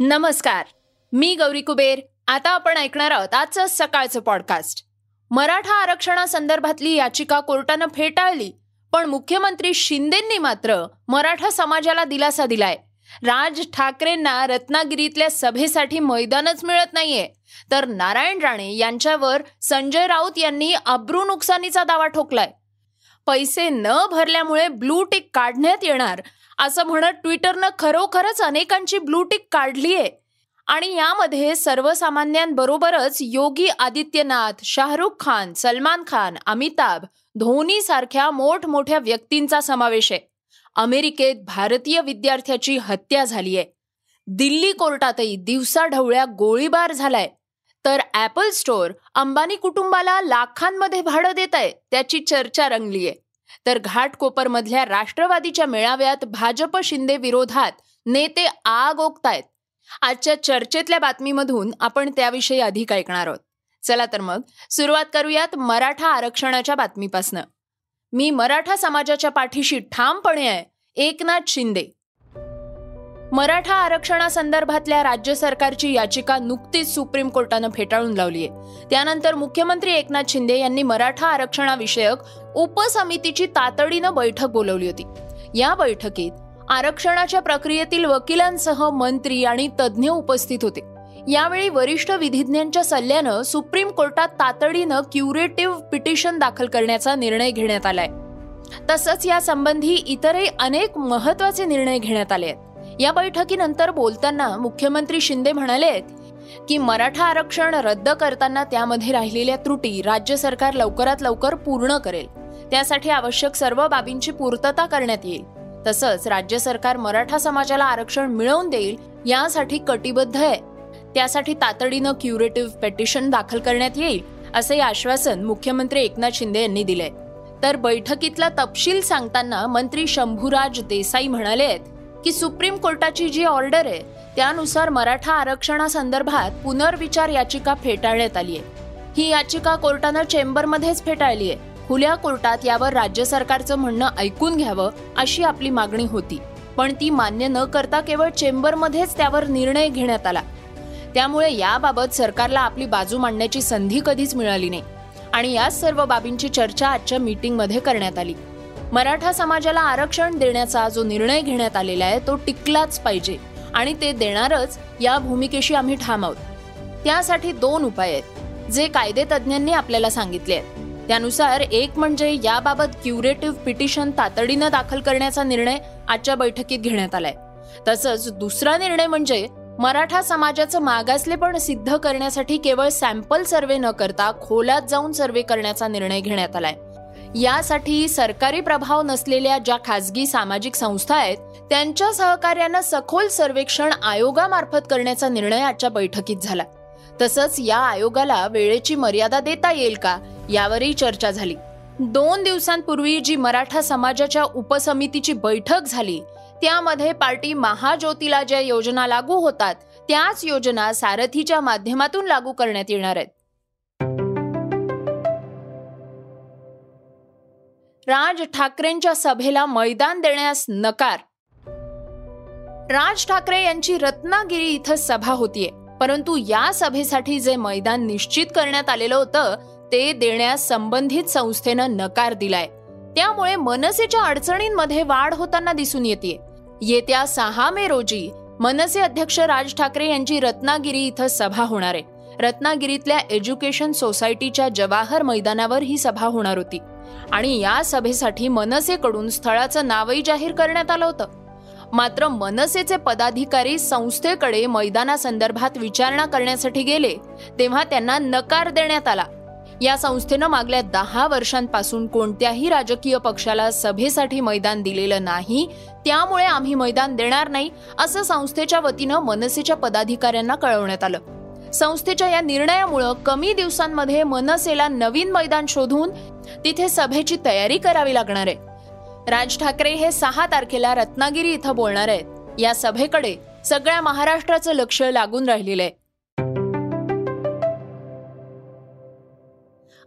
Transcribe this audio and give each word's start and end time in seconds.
नमस्कार. 0.00 0.66
मी 1.12 1.34
गौरी 1.34 1.60
कुबेर. 1.60 2.00
आता 2.28 2.50
आपण 2.50 2.76
ऐकणार 2.76 3.10
आहोत 3.10 3.34
आजचं 3.34 3.66
सकाळचं 3.68 4.20
पॉडकास्ट 4.20 4.84
मराठा 5.30 5.74
आरक्षणासंदर्भातली 5.74 6.92
याचिका 6.92 7.40
कोर्टानं 7.40 7.86
फेटाळली 7.96 8.52
पण 8.92 9.08
मुख्यमंत्री 9.08 9.74
शिंदेंनी 9.74 10.38
मात्र 10.38 10.86
मराठा 11.08 11.50
समाजाला 11.50 12.04
दिलासा 12.04 12.46
दिलाय. 12.46 12.76
राज 13.22 13.60
ठाकरेंना 13.72 14.46
रत्नागिरीतल्या 14.46 15.30
सभेसाठी 15.30 15.98
मैदानच 15.98 16.64
मिळत 16.64 16.92
नाहीये. 16.92 17.28
तर 17.70 17.84
नारायण 17.84 18.38
राणे 18.38 18.76
यांच्यावर 18.76 19.42
संजय 19.62 20.06
राऊत 20.06 20.38
यांनी 20.38 20.74
अब्रू 20.86 21.24
नुकसानीचा 21.24 21.84
दावा 21.84 22.06
ठोकलाय. 22.06 22.50
पैसे 23.26 23.68
न 23.68 23.86
भरल्यामुळे 24.10 24.68
ब्लू 24.68 25.02
टिक 25.02 25.30
काढण्यात 25.34 25.78
येणार 25.82 26.22
असं 26.58 26.82
म्हणत 26.84 27.20
ट्विटरनं 27.22 27.68
खरोखरच 27.78 28.40
अनेकांची 28.40 28.98
ब्लूटिक 28.98 29.46
काढली 29.52 29.94
आहे. 29.94 30.10
आणि 30.66 30.94
यामध्ये 30.94 31.56
सर्वसामान्यांबरोबरच 31.56 33.18
योगी 33.20 33.66
आदित्यनाथ 33.78 34.52
शाहरुख 34.64 35.10
खान 35.20 35.52
सलमान 35.52 36.02
खान 36.06 36.34
अमिताभ 36.46 37.04
धोनी 37.34 37.82
सारख्या 37.82 38.30
मोठमोठ्या 38.30 38.98
व्यक्तींचा 38.98 39.60
समावेश 39.60 40.12
आहे. 40.12 40.20
अमेरिकेत 40.76 41.36
भारतीय 41.46 42.00
विद्यार्थ्याची 42.00 42.76
हत्या 42.76 43.24
झाली 43.24 43.56
आहे. 43.56 43.66
दिल्ली 44.26 44.72
कोर्टातही 44.72 45.36
दिवसाढवळ्या 45.36 46.24
गोळीबार 46.24 46.92
झालाय. 46.92 47.28
तर 47.84 48.00
ऍपल 48.14 48.50
स्टोअर 48.50 48.92
अंबानी 49.14 49.56
कुटुंबाला 49.56 50.20
लाखांमध्ये 50.22 51.02
भाडं 51.02 51.32
देत 51.32 51.54
आहे 51.54 51.72
त्याची 51.90 52.20
चर्चा 52.20 52.68
रंगली 52.68 53.08
आहे 53.08 53.27
तर 53.66 53.78
घाटकोपरमधल्या 53.78 54.84
राष्ट्रवादीच्या 54.84 55.66
मेळाव्यात 55.66 56.24
भाजप 56.24 56.78
शिंदे 56.84 57.16
विरोधात 57.16 57.72
नेते 58.06 58.48
आग 58.64 58.98
ओकतायत. 58.98 59.42
आजच्या 60.02 60.42
चर्चेतल्या 60.42 60.98
बातमीमधून 60.98 61.70
आपण 61.80 62.10
त्याविषयी 62.16 62.60
अधिक 62.60 62.92
ऐकणार 62.92 63.26
आहोत. 63.26 63.38
चला 63.82 64.06
तर 64.06 64.20
मग 64.20 64.40
सुरुवात 64.70 65.04
करूयात 65.12 65.56
मराठा 65.56 66.08
आरक्षणाच्या 66.08 66.74
बातमीपासनं. 66.74 67.42
मी 68.12 68.30
मराठा 68.30 68.76
समाजाच्या 68.76 69.30
पाठीशी 69.30 69.78
ठामपणे 69.78 70.48
आहे. 70.48 70.64
एकनाथ 70.96 71.40
शिंदे. 71.46 71.86
मराठा 73.32 73.74
आरक्षणासंदर्भातल्या 73.74 75.02
राज्य 75.02 75.34
सरकारची 75.34 75.92
याचिका 75.92 76.38
नुकतीच 76.38 76.94
सुप्रीम 76.94 77.28
कोर्टानं 77.28 77.68
फेटाळून 77.74 78.14
लावली 78.14 78.46
आहे 78.46 78.86
त्यानंतर 78.90 79.34
मुख्यमंत्री 79.34 79.92
एकनाथ 79.92 80.22
शिंदे 80.28 80.58
यांनी 80.58 80.82
मराठा 80.82 81.26
आरक्षणाविषयक 81.26 82.18
उपसमितीची 82.56 83.46
तातडीनं 83.46 84.14
बैठक 84.14 84.46
बोलवली 84.46 84.86
होती. 84.86 85.04
या 85.54 85.74
बैठकीत 85.74 86.32
आरक्षणाच्या 86.68 87.40
प्रक्रियेतील 87.40 88.04
वकिलांसह 88.04 88.90
मंत्री 88.90 89.44
आणि 89.44 89.68
तज्ज्ञ 89.80 90.08
उपस्थित 90.08 90.58
होते. 90.62 90.80
यावेळी 91.28 91.68
वरिष्ठ 91.68 92.10
विधिज्ञांच्या 92.10 92.84
सल्ल्यानं 92.84 93.42
सुप्रीम 93.42 93.88
कोर्टात 93.88 94.28
तातडीनं 94.28 95.00
क्युरेटिव्ह 95.00 95.80
पिटिशन 95.92 96.38
दाखल 96.38 96.66
करण्याचा 96.66 97.14
निर्णय 97.14 97.50
घेण्यात 97.50 97.86
आलाय. 97.86 98.08
तसंच 98.90 99.26
यासंबंधी 99.26 99.94
इतरही 100.06 100.46
अनेक 100.60 100.98
महत्त्वाचे 100.98 101.64
निर्णय 101.64 101.98
घेण्यात 101.98 102.32
आले 102.32 102.46
आहेत 102.46 102.67
या 103.00 103.12
बैठकीनंतर 103.12 103.90
बोलताना 103.90 104.56
मुख्यमंत्री 104.56 105.20
शिंदे 105.20 105.52
म्हणाले 105.52 106.00
की 106.68 106.78
मराठा 106.78 107.24
आरक्षण 107.24 107.74
रद्द 107.74 108.08
करताना 108.08 108.64
त्यामध्ये 108.64 109.12
राहिलेल्या 109.12 109.56
त्रुटी 109.56 110.00
राज्य 110.02 110.36
सरकार 110.36 110.74
लवकरात 110.74 111.22
लवकर 111.22 111.54
पूर्ण 111.54 111.96
करेल. 111.98 112.26
त्यासाठी 112.70 113.10
आवश्यक 113.10 113.54
सर्व 113.54 113.86
बाबींची 113.88 114.30
पूर्तता 114.30 114.86
करण्यात 114.86 115.24
येईल. 115.24 115.42
तसंच 115.86 116.26
राज्य 116.28 116.58
सरकार 116.58 116.96
मराठा 116.96 117.38
समाजाला 117.38 117.84
आरक्षण 117.84 118.30
मिळवून 118.30 118.70
देईल 118.70 118.96
यासाठी 119.26 119.78
कटिबद्ध 119.78 120.36
आहे. 120.36 120.56
त्यासाठी 121.14 121.54
तातडीनं 121.54 122.12
क्युरेटिव्ह 122.12 122.70
पेटिशन 122.70 123.30
दाखल 123.30 123.58
करण्यात 123.58 123.96
येईल 123.96 124.20
असे 124.54 124.78
आश्वासन 124.80 125.44
मुख्यमंत्री 125.44 126.00
एकनाथ 126.00 126.30
शिंदे 126.34 126.60
यांनी 126.60 126.82
दिले 126.82 127.08
तर 127.62 127.76
बैठकीतला 127.76 128.48
तपशील 128.48 129.00
सांगताना 129.00 129.66
मंत्री 129.66 130.06
शंभूराज 130.06 130.80
देसाई 130.80 131.28
म्हणाले 131.28 131.64
आहेत 131.64 131.80
की 132.24 132.32
सुप्रीम 132.32 132.76
कोर्टाची 132.76 133.28
जी 133.28 133.44
ऑर्डर 133.44 133.86
आहे 133.86 134.02
त्यानुसार 134.36 134.88
मराठा 134.88 135.32
आरक्षणासंदर्भात 135.32 136.50
पुनर्विचार 136.64 137.28
याचिका 137.28 137.74
फेटाळण्यात 137.74 138.36
आली 138.36 138.58
आहे. 138.58 138.64
ही 139.16 139.28
याचिका 139.28 139.76
कोर्टानं 139.76 140.22
चेंबरमध्येच 140.22 141.04
फेटाळली 141.04 141.50
आहे. 141.50 141.86
खुल्या 141.88 142.14
कोर्टात 142.14 142.58
यावर 142.64 142.92
राज्य 142.92 143.24
सरकारचं 143.24 143.76
म्हणणं 143.76 144.08
ऐकून 144.18 144.56
घ्यावं 144.56 144.90
अशी 145.16 145.42
आपली 145.42 145.70
मागणी 145.70 146.04
होती. 146.04 146.38
पण 146.76 146.92
ती 146.92 147.10
मान्य 147.10 147.48
न 147.48 147.64
करता 147.64 148.00
केवळ 148.00 148.30
चेंबरमध्येच 148.30 149.16
त्यावर 149.16 149.46
निर्णय 149.46 149.88
घेण्यात 149.88 150.26
आला. 150.26 150.42
त्यामुळे 151.14 151.56
याबाबत 151.56 152.14
सरकारला 152.14 152.60
आपली 152.60 152.86
बाजू 152.86 153.18
मांडण्याची 153.18 153.62
संधी 153.62 154.00
कधीच 154.06 154.34
मिळाली 154.34 154.68
नाही. 154.68 154.82
आणि 155.32 155.52
याच 155.52 155.80
सर्व 155.80 156.04
बाबींची 156.04 156.48
चर्चा 156.48 156.88
आजच्या 156.88 157.18
मीटिंगमध्ये 157.18 157.80
करण्यात 157.80 158.18
आली. 158.18 158.34
मराठा 158.92 159.32
समाजाला 159.32 159.80
आरक्षण 159.80 160.38
देण्याचा 160.38 160.88
जो 160.88 161.04
निर्णय 161.04 161.40
घेण्यात 161.40 161.76
आलेला 161.76 162.04
आहे 162.04 162.18
तो 162.18 162.36
टिकलाच 162.36 163.00
पाहिजे. 163.00 163.36
आणि 163.74 163.94
ते 164.00 164.12
देणारच 164.12 164.78
या 165.00 165.18
भूमिकेशी 165.18 165.74
आम्ही 165.74 165.94
ठाम 165.94 166.24
आहोत. 166.24 166.36
त्यासाठी 167.04 167.52
दोन 167.52 167.84
उपाय 167.84 168.12
आहेत 168.12 168.70
जे 168.70 168.86
कायदे 168.86 169.24
तज्ज्ञांनी 169.24 169.72
आपल्याला 169.72 170.10
सांगितले 170.10 170.54
आहेत. 170.54 171.08
त्यानुसार 171.08 171.60
एक 171.60 171.98
म्हणजे 171.98 172.36
याबाबत 172.44 172.96
क्युरेटिव्ह 173.02 173.56
पिटिशन 173.56 174.10
तातडीनं 174.10 174.68
दाखल 174.70 175.00
करण्याचा 175.00 175.42
निर्णय 175.42 175.78
आजच्या 176.08 176.34
बैठकीत 176.34 176.78
घेण्यात 176.78 177.14
आलाय. 177.14 177.34
तसंच 177.88 178.32
दुसरा 178.32 178.78
निर्णय 178.78 179.06
म्हणजे 179.06 179.46
मराठा 179.78 180.22
समाजाचं 180.22 180.80
मागासलेपण 180.80 181.56
सिद्ध 181.56 181.96
करण्यासाठी 181.96 182.56
केवळ 182.56 182.88
सॅम्पल 182.88 183.42
सर्वे 183.42 183.78
न 183.78 183.90
करता 183.90 184.32
खोलात 184.42 184.82
जाऊन 184.88 185.12
सर्वे 185.12 185.42
करण्याचा 185.42 185.88
निर्णय 185.88 186.20
घेण्यात 186.20 186.56
आलाय. 186.56 186.74
यासाठी 187.34 188.08
सरकारी 188.08 188.60
प्रभाव 188.60 189.02
नसलेल्या 189.02 189.58
ज्या 189.58 189.76
खासगी 189.84 190.26
सामाजिक 190.26 190.74
संस्था 190.74 191.16
आहेत 191.16 191.38
त्यांच्या 191.70 192.12
सहकार्यानं 192.12 192.80
सखोल 192.80 193.28
सर्वेक्षण 193.28 193.92
आयोगामार्फत 194.02 194.86
करण्याचा 194.90 195.28
निर्णय 195.28 195.60
आजच्या 195.60 195.90
बैठकीत 195.90 196.36
झाला. 196.42 196.64
तसंच 197.20 197.56
या 197.58 197.78
आयोगाला 197.78 198.46
वेळेची 198.50 198.94
मर्यादा 198.94 199.40
देता 199.40 199.72
येईल 199.72 199.94
का 199.94 200.18
यावरही 200.50 200.92
चर्चा 200.94 201.30
झाली. 201.30 201.54
दोन 202.00 202.42
दिवसांपूर्वी 202.42 203.20
जी 203.20 203.36
मराठा 203.36 203.80
समाजाच्या 203.80 204.42
उपसमितीची 204.44 205.32
बैठक 205.32 205.82
झाली 205.86 206.20
त्यामध्ये 206.62 207.12
पार्टी 207.12 207.52
महाज्योतीला 207.54 208.42
ज्या 208.42 208.60
योजना 208.60 209.06
लागू 209.06 209.34
होतात 209.34 209.74
त्याच 210.08 210.44
योजना 210.44 210.92
सारथीच्या 210.92 211.60
माध्यमातून 211.60 212.26
लागू 212.26 212.52
करण्यात 212.52 212.84
येणार 212.88 213.16
आहेत. 213.16 213.28
राज 218.08 218.42
ठाकरेंच्या 218.54 219.14
सभेला 219.14 219.66
मैदान 219.66 220.20
देण्यास 220.20 220.64
नकार. 220.68 221.18
राज 222.92 223.26
ठाकरे 223.26 223.62
यांची 223.62 223.98
रत्नागिरी 223.98 224.68
इथं 224.68 224.94
सभा 224.96 225.32
होतीये. 225.32 225.70
परंतु 226.00 226.36
या 226.36 226.70
सभेसाठी 226.74 227.40
जे 227.40 227.56
मैदान 227.56 228.06
निश्चित 228.06 228.46
करण्यात 228.54 228.88
आलेलं 228.88 229.14
होतं 229.14 229.56
ते 229.92 230.12
देण्यास 230.12 230.68
संबंधित 230.68 231.24
संस्थेनं 231.24 231.90
नकार 231.90 232.32
दिलाय. 232.32 232.66
त्यामुळे 233.16 233.56
मनसेच्या 233.56 234.22
अडचणींमध्ये 234.22 235.02
वाढ 235.02 235.34
होताना 235.34 235.72
दिसून 235.72 236.06
येते 236.06 236.40
येत्या 236.82 237.26
सहा 237.26 237.70
मे 237.70 237.88
रोजी 237.88 238.30
मनसे 238.60 239.00
अध्यक्ष 239.00 239.40
राज 239.40 239.74
ठाकरे 239.74 240.08
यांची 240.08 240.40
रत्नागिरी 240.40 241.06
इथं 241.06 241.26
सभा 241.26 241.64
होणार 241.64 241.94
आहे. 241.94 242.02
रत्नागिरीतल्या 242.40 243.18
एज्युकेशन 243.30 243.92
सोसायटीच्या 243.92 244.68
जवाहर 244.68 245.22
मैदानावर 245.22 245.82
ही 245.82 245.98
सभा 245.98 246.26
होणार 246.26 246.58
होती. 246.58 246.78
आणि 247.32 247.58
या 247.60 247.82
सभेसाठी 247.84 248.48
मनसेकडून 248.48 249.28
स्थळाचं 249.28 249.86
नावही 249.86 250.22
जाहीर 250.22 250.52
करण्यात 250.52 250.90
आलं 250.90 251.04
होतं. 251.04 251.26
मात्र 251.92 252.28
मनसेचे 252.28 252.96
पदाधिकारी 252.96 253.78
संस्थेकडे 253.78 254.66
मैदानासंदर्भात 254.66 255.78
विचारणा 255.78 256.26
करण्यासाठी 256.26 256.82
गेले 256.82 257.14
तेव्हा 257.58 257.84
त्यांना 257.84 258.18
नकार 258.18 258.70
देण्यात 258.70 259.08
आला. 259.08 259.24
या 259.80 259.96
संस्थेनं 259.96 260.46
मागल्या 260.46 260.80
दहा 260.82 261.26
वर्षांपासून 261.26 262.06
कोणत्याही 262.06 262.68
राजकीय 262.68 263.18
पक्षाला 263.18 263.70
सभेसाठी 263.70 264.40
मैदान 264.40 264.82
दिलेलं 264.82 265.24
नाही 265.24 265.68
त्यामुळे 266.04 266.44
आम्ही 266.44 266.74
मैदान 266.74 267.16
देणार 267.16 267.48
नाही 267.48 267.70
असं 267.98 268.22
संस्थेच्या 268.22 268.80
वतीनं 268.80 269.18
मनसेच्या 269.18 269.76
पदाधिकाऱ्यांना 269.76 270.54
कळवण्यात 270.54 271.04
आलं. 271.04 271.18
संस्थेच्या 271.74 272.28
या 272.28 272.40
निर्णयामुळं 272.40 273.12
कमी 273.12 273.52
दिवसांमध्ये 273.52 274.22
मनसेला 274.22 274.88
नवीन 274.88 275.30
मैदान 275.32 275.66
शोधून 275.66 276.10
तिथे 276.64 276.88
सभेची 276.88 277.36
तयारी 277.44 277.78
करावी 277.78 278.14
लागणार 278.14 278.46
आहे. 278.46 278.56
राज 279.30 279.58
ठाकरे 279.58 279.94
हे 279.94 280.12
सहा 280.12 280.46
तारखेला 280.46 280.94
रत्नागिरी 280.94 281.52
इथं 281.52 281.76
बोलणार 281.76 282.08
आहेत. 282.08 282.24
या 282.58 282.74
सभेकडे 282.74 283.36
सगळ्या 283.64 284.00
महाराष्ट्राचं 284.00 284.72
लक्ष 284.72 285.02
लागून 285.02 285.48
राहिलेलं 285.48 285.82
आहे. 285.82 285.90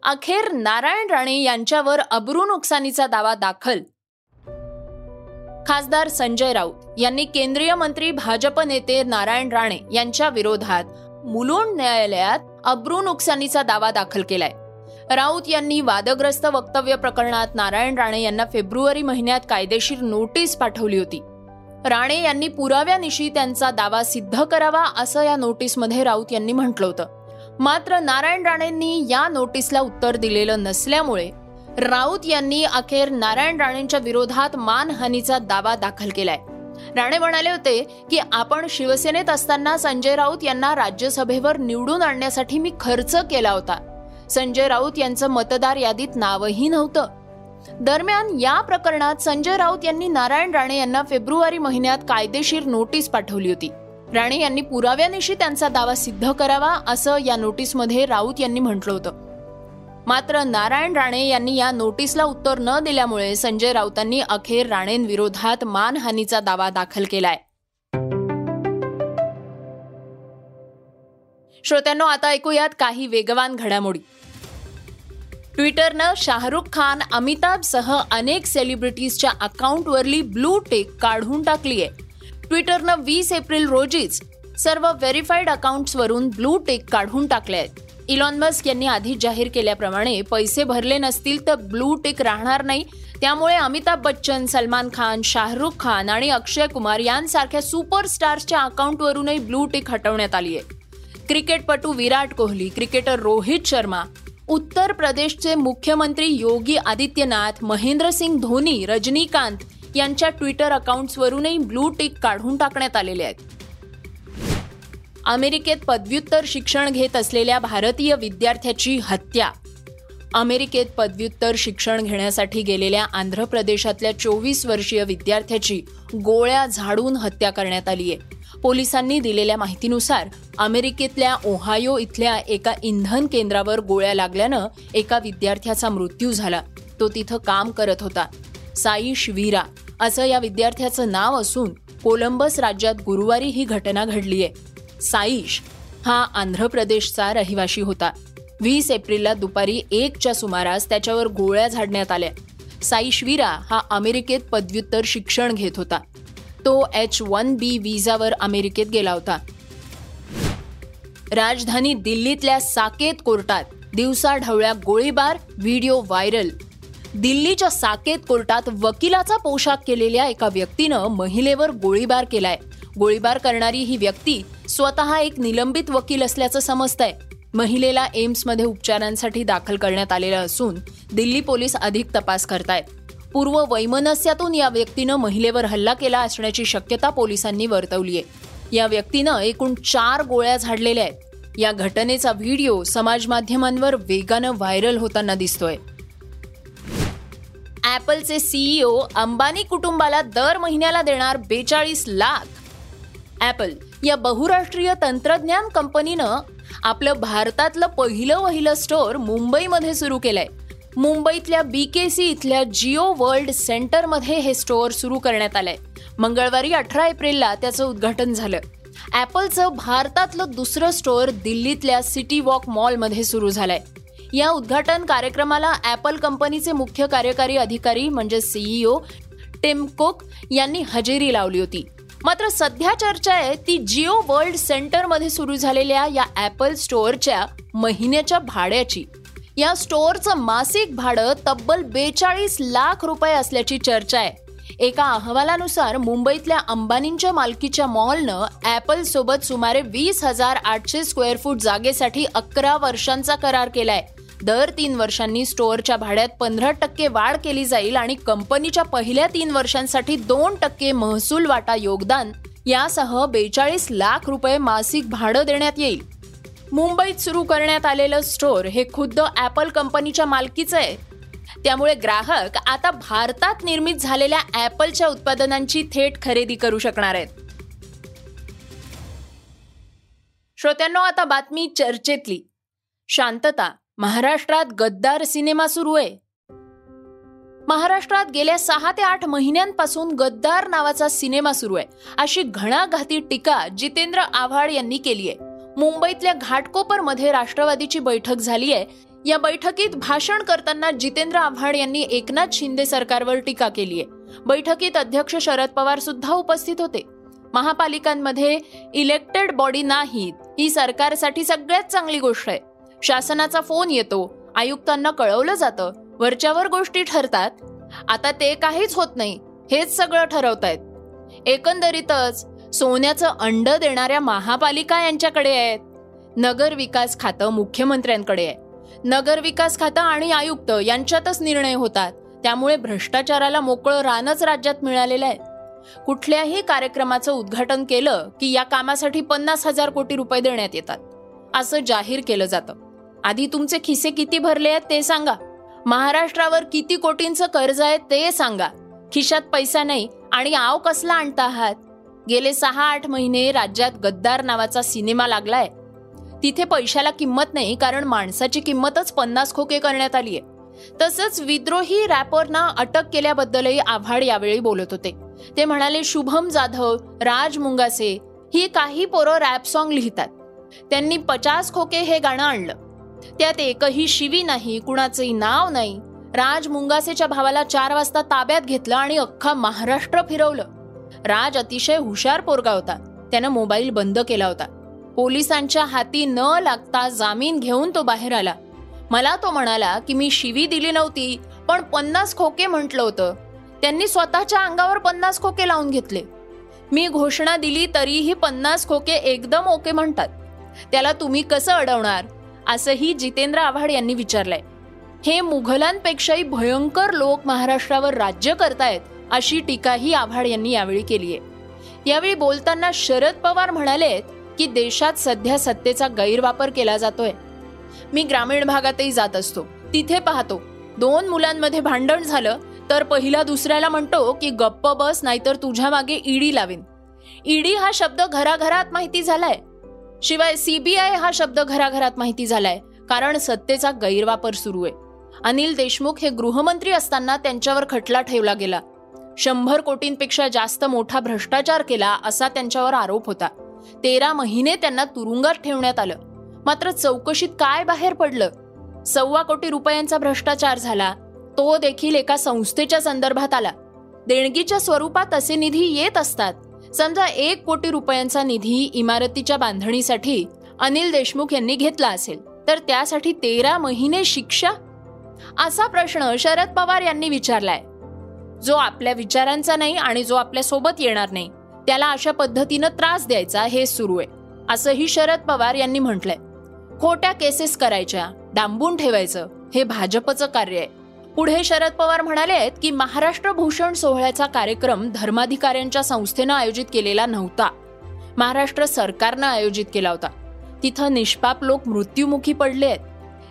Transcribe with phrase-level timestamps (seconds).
[0.04, 3.80] अखेर नारायण राणे यांच्यावर अब्रू नुकसानीचा दावा दाखल.
[5.68, 10.84] खासदार संजय राऊत यांनी केंद्रीय मंत्री भाजप नेते नारायण राणे यांच्या विरोधात
[11.26, 14.52] मुलुंड न्यायालयात अब्रू नुकसानीचा दावा दाखल केलाय.
[15.16, 21.22] राऊत यांनी वादग्रस्त वक्तव्य प्रकरणात नारायण राणे यांना फेब्रुवारी महिन्यात कायदेशीर नोटीस पाठवली होती.
[21.86, 27.06] राणे यांनी पुराव्यानिशी त्यांचा दावा सिद्ध करावा असं या नोटीसमध्ये राऊत यांनी म्हटलं होतं.
[27.60, 31.32] मात्र नारायण राणेंनी या नोटीसला उत्तर दिलेलं नसल्यामुळे
[31.78, 36.40] राऊत यांनी अखेर नारायण राणेंच्या विरोधात मानहानीचा दावा दाखल केलाय.
[36.96, 43.16] राणे म्हणाले होते की आपण शिवसेनेत असताना संजय राऊत यांना राज्यसभेवर निवडून आणण्यासाठी मी खर्च
[43.16, 43.88] केला होता.
[44.30, 47.06] संजय राऊत यांचं मतदार यादीत नावही नव्हतं.
[47.72, 53.70] दरम्यान या प्रकरणात संजय राऊत यांनी नारायण राणे यांना फेब्रुवारी महिन्यात कायदेशीर नोटीस पाठवली होती.
[54.14, 59.31] राणे यांनी पुराव्यानिशी त्यांचा दावा सिद्ध करावा असं या नोटीसमध्ये राऊत यांनी म्हटलं होतं.
[60.08, 66.70] मात्र नारायण राणे यांनी या नोटीसला उत्तर न दिल्यामुळे संजय राऊतांनी अखेर राणेंविरोधात मानहानीचा दावा
[66.70, 67.38] दाखल केलाय.
[71.64, 74.00] श्रोत्यांनो आता ऐकूयात काही वेगवान घडामोडी.
[75.56, 82.10] ट्विटरनं शाहरुख खान अमिताभ सह अनेक सेलिब्रिटीजच्या अकाउंटवरली ब्लू टेक काढून टाकली आहे
[82.48, 84.22] ट्विटरनं वीस एप्रिल रोजीच
[84.58, 90.64] सर्व व्हेरीफाईड अकाउंट्सवरून ब्लू टेक काढून टाकले आहेत इलॉन मस्क यांनी आधी जाहीर केल्याप्रमाणे पैसे
[90.64, 92.84] भरले नसतील तर ब्लू टिक राहणार नाही.
[93.22, 99.92] त्यामुळे अमिताभ बच्चन सलमान खान शाहरुख खान आणि अक्षय कुमार यांसारख्या सुपरस्टार्सच्या अकाउंटवरूनही ब्लू टिक
[99.92, 100.80] हटवण्यात आली आहे.
[101.28, 104.04] क्रिकेटपटू विराट कोहली क्रिकेटर रोहित शर्मा
[104.50, 109.58] उत्तर प्रदेशचे मुख्यमंत्री योगी आदित्यनाथ महेंद्रसिंग धोनी रजनीकांत
[109.96, 113.61] यांच्या ट्विटर अकाउंट्सवरूनही ब्लू टिक काढून टाकण्यात आलेले आहेत.
[115.26, 119.52] अमेरिकेत पदव्युत्तर शिक्षण घेत असलेल्या भारतीय विद्यार्थ्याची हत्या.
[120.34, 125.82] अमेरिकेत पदव्युत्तर शिक्षण घेण्यासाठी गेलेल्या आंध्र प्रदेशातल्या चोवीस वर्षीय विद्यार्थ्याची
[126.26, 128.36] गोळ्या झाडून हत्या करण्यात आली आहे.
[128.58, 130.28] पोलिसांनी दिलेल्या माहितीनुसार
[130.58, 136.62] अमेरिकेतल्या ओहायो इथल्या एका इंधन केंद्रावर गोळ्या लागल्यानं एका विद्यार्थ्याचा मृत्यू झाला.
[137.00, 138.28] तो तिथं काम करत होता.
[138.76, 139.64] साई वीरा
[140.00, 141.70] असं या विद्यार्थ्याचं नाव असून
[142.04, 144.71] कोलंबस राज्यात गुरुवारी ही घटना घडली आहे
[145.02, 145.62] साईश
[146.06, 148.12] हा आंध्र प्रदेशचा रहिवाशी होता.
[148.62, 152.32] वीस एप्रिलला दुपारी एकच्या सुमारास त्याच्यावर गोळ्या झाडण्यात आल्या.
[152.84, 156.00] साईशवीरा हा अमेरिकेत पदव्युत्तर शिक्षण घेत होता.
[156.66, 159.38] तो एच वन बी विजावर अमेरिकेत गेला होता.
[161.32, 163.64] राजधानी दिल्लीतल्या साकेत कोर्टात
[163.96, 166.50] दिवसा ढवळ्या गोळीबार व्हिडिओ व्हायरल.
[167.16, 172.58] दिल्लीच्या साकेत कोर्टात वकिलाचा पोशाख केलेल्या एका व्यक्तीनं महिलेवर गोळीबार केलाय.
[173.00, 174.42] गोळीबार करणारी ही व्यक्ती
[174.72, 177.12] स्वतः एक निलंबित वकील असल्याचं समजतंय.
[177.54, 180.76] महिलेला एम्समध्ये उपचारांसाठी दाखल करण्यात आलेलं असून
[181.14, 182.84] दिल्ली पोलीस अधिक तपास करतायत.
[183.34, 188.24] पूर्व वैमनस्यातून या व्यक्तीनं महिलेवर हल्ला केला असण्याची शक्यता पोलिसांनी वर्तवली आहे.
[188.78, 191.16] या व्यक्तीनं एकूण चार गोळ्या झाडलेल्या आहेत.
[191.58, 195.76] या घटनेचा व्हिडिओ समाज माध्यमांवर वेगानं व्हायरल होताना दिसतोय.
[197.84, 202.46] ॲपलचे सीईओ अंबानी कुटुंबाला दर महिन्याला देणार बेचाळीस लाख.
[203.42, 206.40] ॲपल या बहुराष्ट्रीय तंत्रज्ञान कंपनीनं
[206.84, 210.46] आपलं भारतातलं पहिलं वहिलं स्टोअर मुंबईमध्ये सुरू केलंय.
[210.98, 215.76] मुंबईतल्या बी के सी इथल्या जिओ वर्ल्ड सेंटरमध्ये हे स्टोअर सुरू करण्यात आलंय.
[216.18, 218.60] मंगळवारी अठरा एप्रिलला त्याचं उद्घाटन झालं.
[219.14, 223.80] ॲपलचं भारतातलं दुसरं स्टोअर दिल्लीतल्या सिटी वॉक मॉलमध्ये सुरू झालंय.
[224.34, 229.00] या उद्घाटन कार्यक्रमाला ॲपल कंपनीचे मुख्य कार्यकारी अधिकारी म्हणजे सीईओ
[229.64, 231.88] टिम कुक यांनी हजेरी लावली होती.
[232.26, 239.04] मात्र सध्या चर्चा आहे ती जिओ वर्ल्ड सेंटरमध्ये सुरू झालेल्या या ॲपल स्टोअरच्या महिन्याच्या भाड्याची.
[239.58, 244.32] या स्टोअरचं मासिक भाडं तब्बल बेचाळीस लाख रुपये असल्याची चर्चा आहे.
[244.80, 252.26] एका अहवालानुसार मुंबईतल्या अंबानींच्या मालकीच्या मॉलनं ॲपल सोबत सुमारे वीस हजार आठशे स्क्वेअर फूट जागेसाठी
[252.36, 254.02] अकरा वर्षांचा करार केलाय.
[254.44, 260.16] दर तीन वर्षांनी स्टोअरच्या भाड्यात पंधरा टक्के वाढ केली जाईल आणि कंपनीच्या पहिल्या तीन वर्षांसाठी
[260.16, 262.32] दोन टक्के महसूल वाटा योगदान
[262.66, 266.02] यासह बेचाळीस लाख रुपये मासिक भाडं देण्यात येईल.
[266.72, 270.96] मुंबईत सुरू करण्यात आलेलं स्टोअर हे खुद्द ॲपल कंपनीच्या मालकीचं आहे.
[271.64, 277.28] त्यामुळे ग्राहक आता भारतात निर्मित झालेल्या ॲपलच्या उत्पादनांची थेट खरेदी करू शकणार आहेत.
[280.58, 282.42] श्रोत्यांनो आता बातमी चर्चेतली.
[283.10, 286.18] शांतता महाराष्ट्रात गद्दार सिनेमा सुरू आहे.
[287.68, 291.86] महाराष्ट्रात गेल्या सहा ते आठ महिन्यांपासून गद्दार नावाचा सिनेमा सुरू आहे.
[292.18, 295.38] अशी घणाघाती टीका जितेंद्र आव्हाड यांनी केली आहे.
[295.78, 298.86] मुंबईतल्या घाटकोपरमध्ये राष्ट्रवादीची बैठक झाली आहे.
[299.26, 304.40] या बैठकीत भाषण करताना जितेंद्र आव्हाड यांनी एकनाथ शिंदे सरकारवर टीका केली आहे.
[304.46, 307.04] बैठकीत अध्यक्ष शरद पवार सुद्धा उपस्थित होते.
[307.54, 308.60] महापालिकांमध्ये
[308.94, 310.34] इलेक्टेड बॉडी नाहीत.
[310.60, 312.71] ही सरकारसाठी सगळ्यात चांगली गोष्ट आहे.
[313.04, 317.52] शासनाचा फोन येतो आयुक्तांना कळवलं जातं वरच्यावर गोष्टी ठरतात.
[318.08, 319.40] आता ते काहीच होत नाही
[319.72, 320.80] हेच सगळं ठरवतायत.
[321.46, 325.80] एकंदरीतच सोन्याचं अंड देणाऱ्या महापालिका यांच्याकडे आहेत.
[326.38, 328.56] नगर विकास खातं मुख्यमंत्र्यांकडे आहे.
[329.04, 332.12] नगर विकास खातं आणि आयुक्त यांच्यातच निर्णय होतात.
[332.44, 335.38] त्यामुळे भ्रष्टाचाराला मोकळं रानच राज्यात मिळालेलं आहे.
[336.06, 340.98] कुठल्याही कार्यक्रमाचं उद्घाटन केलं की या कामासाठी पन्नास हजार कोटी रुपये देण्यात येतात.
[341.56, 342.91] असं जाहीर केलं जातं.
[343.24, 345.34] आधी तुमचे खिसे किती भरले आहेत ते सांगा.
[345.86, 348.68] महाराष्ट्रावर किती कोटींचं कर्ज आहे ते सांगा.
[349.14, 351.76] खिशात पैसा नाही आणि आव कसला आणता आहात?
[352.30, 355.68] गेले सहा आठ महिने राज्यात गद्दार नावाचा सिनेमा लागलाय.
[356.44, 360.50] तिथे पैशाला किंमत नाही कारण माणसाची किंमतच पन्नास खोके करण्यात आली आहे
[361.02, 365.16] तसंच विद्रोही रॅपरना अटक केल्याबद्दलही आव्हाड यावेळी बोलत होते.
[365.58, 368.18] ते म्हणाले शुभम जाधव राज मुंगासे
[368.54, 370.28] ही काही पोरं रॅप सॉन्ग लिहितात.
[370.90, 372.74] त्यांनी पचास खोके हे गाणं आणलं.
[373.40, 376.00] त्यात एकही शिवी नाही कुणाचंही नाव नाही.
[376.34, 380.64] राज मुंगासेच्या भावाला चार वाजता ताब्यात घेतलं आणि अख्खा महाराष्ट्र फिरवलं.
[381.26, 383.28] राज अतिशय हुशार पोरगा होता.
[383.32, 384.66] त्यानं मोबाईल बंद केला होता.
[385.16, 388.54] पोलिसांच्या हाती न लागता जामीन घेऊन तो बाहेर आला.
[389.12, 393.34] मला तो म्हणाला की मी शिवी दिली नव्हती पण पन्नास खोके म्हटलं होतं.
[393.82, 396.22] त्यांनी स्वतःच्या अंगावर पन्नास खोके लावून घेतले.
[396.92, 400.28] मी घोषणा दिली तरीही पन्नास खोके एकदम ओके म्हणतात.
[400.92, 402.26] त्याला तुम्ही कसं अडवणार?
[402.68, 404.62] असंही जितेंद्र आव्हाड यांनी विचारलंय.
[405.26, 409.02] हे मुघलांपेक्षाही भयंकर लोक महाराष्ट्रावर राज्य करतायत
[409.32, 414.20] अशी टीकाही आव्हाड यांनी यावेळी केली आहे यावेळी बोलताना शरद पवार म्हणाले
[414.58, 417.32] की देशात सध्या सत्तेचा गैरवापर केला जातोय.
[418.14, 419.64] मी ग्रामीण भागातही जात असतो.
[419.94, 420.62] तिथे पाहतो.
[420.98, 422.58] दोन मुलांमध्ये भांडण झालं
[422.90, 426.84] तर पहिला दुसऱ्याला म्हणतो की गप्प बस नाहीतर तुझ्या मागे ईडी लावीन.
[427.46, 429.60] ईडी हा शब्द घराघरात माहिती झालाय.
[430.24, 434.94] शिवाय सीबीआय हा शब्द घराघरात माहिती झालाय कारण सत्तेचा गैरवापर सुरू आहे.
[435.44, 438.80] अनिल देशमुख हे गृहमंत्री असताना त्यांच्यावर खटला ठेवला गेला.
[439.38, 443.48] शंभर कोटींपेक्षा जास्त मोठा भ्रष्टाचार केला असा त्यांच्यावर आरोप होता.
[444.04, 446.16] तेरा महिने त्यांना तुरुंगात ठेवण्यात आलं.
[446.66, 448.50] मात्र चौकशीत काय बाहेर पडलं?
[449.04, 451.14] सव्वा कोटी रुपयांचा भ्रष्टाचार झाला.
[451.58, 453.72] तो देखील एका संस्थेच्या संदर्भात आला.
[454.28, 456.54] देणगीच्या स्वरूपात असे निधी येत असतात.
[456.94, 460.46] समजा एक कोटी रुपयांचा निधी इमारतीच्या बांधणीसाठी
[460.80, 464.70] अनिल देशमुख यांनी घेतला असेल तर त्यासाठी तेरा महिने शिक्षा?
[465.66, 467.82] असा प्रश्न शरद पवार यांनी विचारलाय.
[468.66, 471.50] जो आपल्या विचारांचा नाही आणि जो आपल्यासोबत येणार नाही
[471.88, 474.28] त्याला अशा पद्धतीनं त्रास द्यायचा हे सुरू आहे
[474.70, 476.38] असंही शरद पवार यांनी म्हटलंय.
[477.00, 481.01] खोट्या केसेस करायच्या डांबून ठेवायचं हे भाजपचं कार्य आहे.
[481.36, 487.70] पुढे शरद पवार म्हणाले आहेत की महाराष्ट्र भूषण सोहळ्याचा कार्यक्रम धर्माधिकाऱ्यांच्या संस्थेनं आयोजित केलेला नव्हता.
[488.38, 490.28] महाराष्ट्र सरकारनं आयोजित केला होता.
[490.84, 493.00] तिथं निष्पाप लोक मृत्युमुखी पडले आहेत.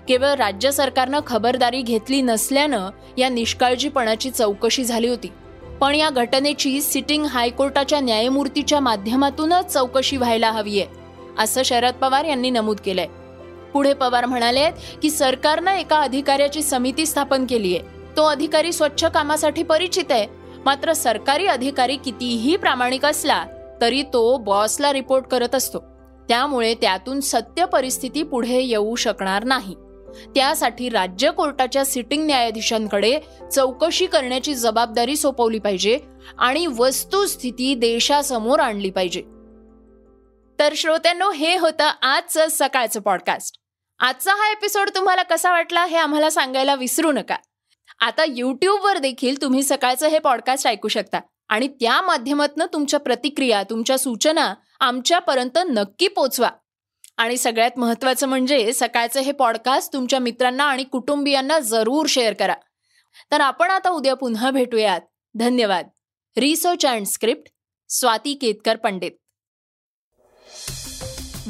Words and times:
केवळ 0.08 0.34
राज्य 0.34 0.70
सरकारनं 0.70 1.20
खबरदारी 1.26 1.82
घेतली 1.82 2.22
नसल्यानं 2.22 2.90
या 3.18 3.28
निष्काळजीपणाची 3.28 4.30
चौकशी 4.30 4.84
झाली 4.84 5.08
होती. 5.08 5.32
पण 5.80 5.94
या 5.94 6.10
घटनेची 6.10 6.80
सिटिंग 6.80 7.24
हायकोर्टाच्या 7.24 8.00
न्यायमूर्तीच्या 8.00 8.80
माध्यमातूनच 8.80 9.72
चौकशी 9.72 10.16
व्हायला 10.16 10.50
हवी 10.50 10.80
आहे 10.80 10.88
असं 11.38 11.62
शरद 11.62 11.94
पवार 11.94 12.24
यांनी 12.24 12.50
नमूद 12.50 12.76
केलंय. 12.84 13.06
पुढे 13.72 13.92
पवार 13.92 14.26
म्हणाले 14.26 14.70
की 15.02 15.10
सरकारनं 15.10 15.70
एका 15.70 15.98
अधिकाऱ्याची 15.98 16.62
समिती 16.62 17.06
स्थापन 17.06 17.46
केली 17.46 17.76
आहे 17.76 18.16
तो 18.16 18.24
अधिकारी 18.24 18.72
स्वच्छ 18.72 19.04
कामासाठी 19.04 19.62
परिचित 19.62 20.10
आहे. 20.10 20.26
मात्र 20.64 20.92
सरकारी 20.92 21.46
अधिकारी 21.46 21.96
कितीही 21.96 22.56
प्रामाणिक 22.56 23.04
असला 23.04 23.44
तरी 23.80 24.02
तो 24.02 24.36
बॉसला 24.38 24.92
रिपोर्ट 24.92 25.24
करत 25.24 25.54
असतो. 25.54 25.78
त्यामुळे 26.28 26.74
त्यातून 26.74 27.20
सत्य 27.20 27.64
परिस्थिती 27.64 28.22
पुढे 28.22 28.60
येऊ 28.60 28.94
शकणार 28.94 29.44
नाही. 29.44 29.74
त्यासाठी 30.34 30.88
राज्य 30.88 31.30
कोर्टाच्या 31.30 31.84
सिटिंग 31.84 32.26
न्यायाधीशांकडे 32.26 33.18
चौकशी 33.52 34.06
करण्याची 34.06 34.54
जबाबदारी 34.54 35.16
सोपवली 35.16 35.58
पाहिजे 35.58 35.98
आणि 36.38 36.66
वस्तुस्थिती 36.66 37.74
देशासमोर 37.74 38.60
आणली 38.60 38.90
पाहिजे. 38.90 39.22
तर 40.58 40.72
श्रोत्यांनो 40.76 41.30
हे 41.30 41.56
होतं 41.56 41.90
आजचं 42.02 42.46
सकाळचं 42.50 43.00
पॉडकास्ट 43.00 43.59
आजचा 44.00 44.32
हा 44.32 44.50
एपिसोड 44.50 44.90
तुम्हाला 44.94 45.22
कसा 45.22 45.50
वाटला 45.50 45.84
हे 45.84 45.96
आम्हाला 45.96 46.30
सांगायला 46.30 46.74
विसरू 46.74 47.12
नका. 47.12 47.36
आता 48.00 48.24
यूट्यूबवर 48.28 48.98
देखील 48.98 49.42
तुम्ही 49.42 49.62
सकाळचं 49.62 50.06
हे 50.06 50.18
पॉडकास्ट 50.18 50.66
ऐकू 50.66 50.88
शकता 50.88 51.20
आणि 51.48 51.68
त्या 51.68 52.00
माध्यमातून 52.00 52.66
तुमच्या 52.72 53.00
प्रतिक्रिया 53.00 53.62
तुमच्या 53.62 53.98
सूचना 53.98 54.54
आमच्यापर्यंत 54.80 55.58
नक्की 55.68 56.08
पोचवा. 56.08 56.50
आणि 57.16 57.36
सगळ्यात 57.36 57.70
महत्त्वाचं 57.76 58.28
म्हणजे 58.28 58.72
सकाळचं 58.72 59.20
हे 59.20 59.32
पॉडकास्ट 59.32 59.92
तुमच्या 59.92 60.18
मित्रांना 60.18 60.64
आणि 60.64 60.84
कुटुंबियांना 60.84 61.58
जरूर 61.58 62.06
शेअर 62.08 62.32
करा. 62.32 62.54
तर 63.32 63.40
आपण 63.40 63.70
आता 63.70 63.90
उद्या 63.90 64.14
पुन्हा 64.14 64.50
भेटूयात. 64.50 65.00
धन्यवाद. 65.34 65.88
Research 66.36 66.86
and 66.86 67.06
script 67.06 67.50
Swati 67.88 68.34
Ketkar 68.34 68.76
Pandit. 68.76 69.12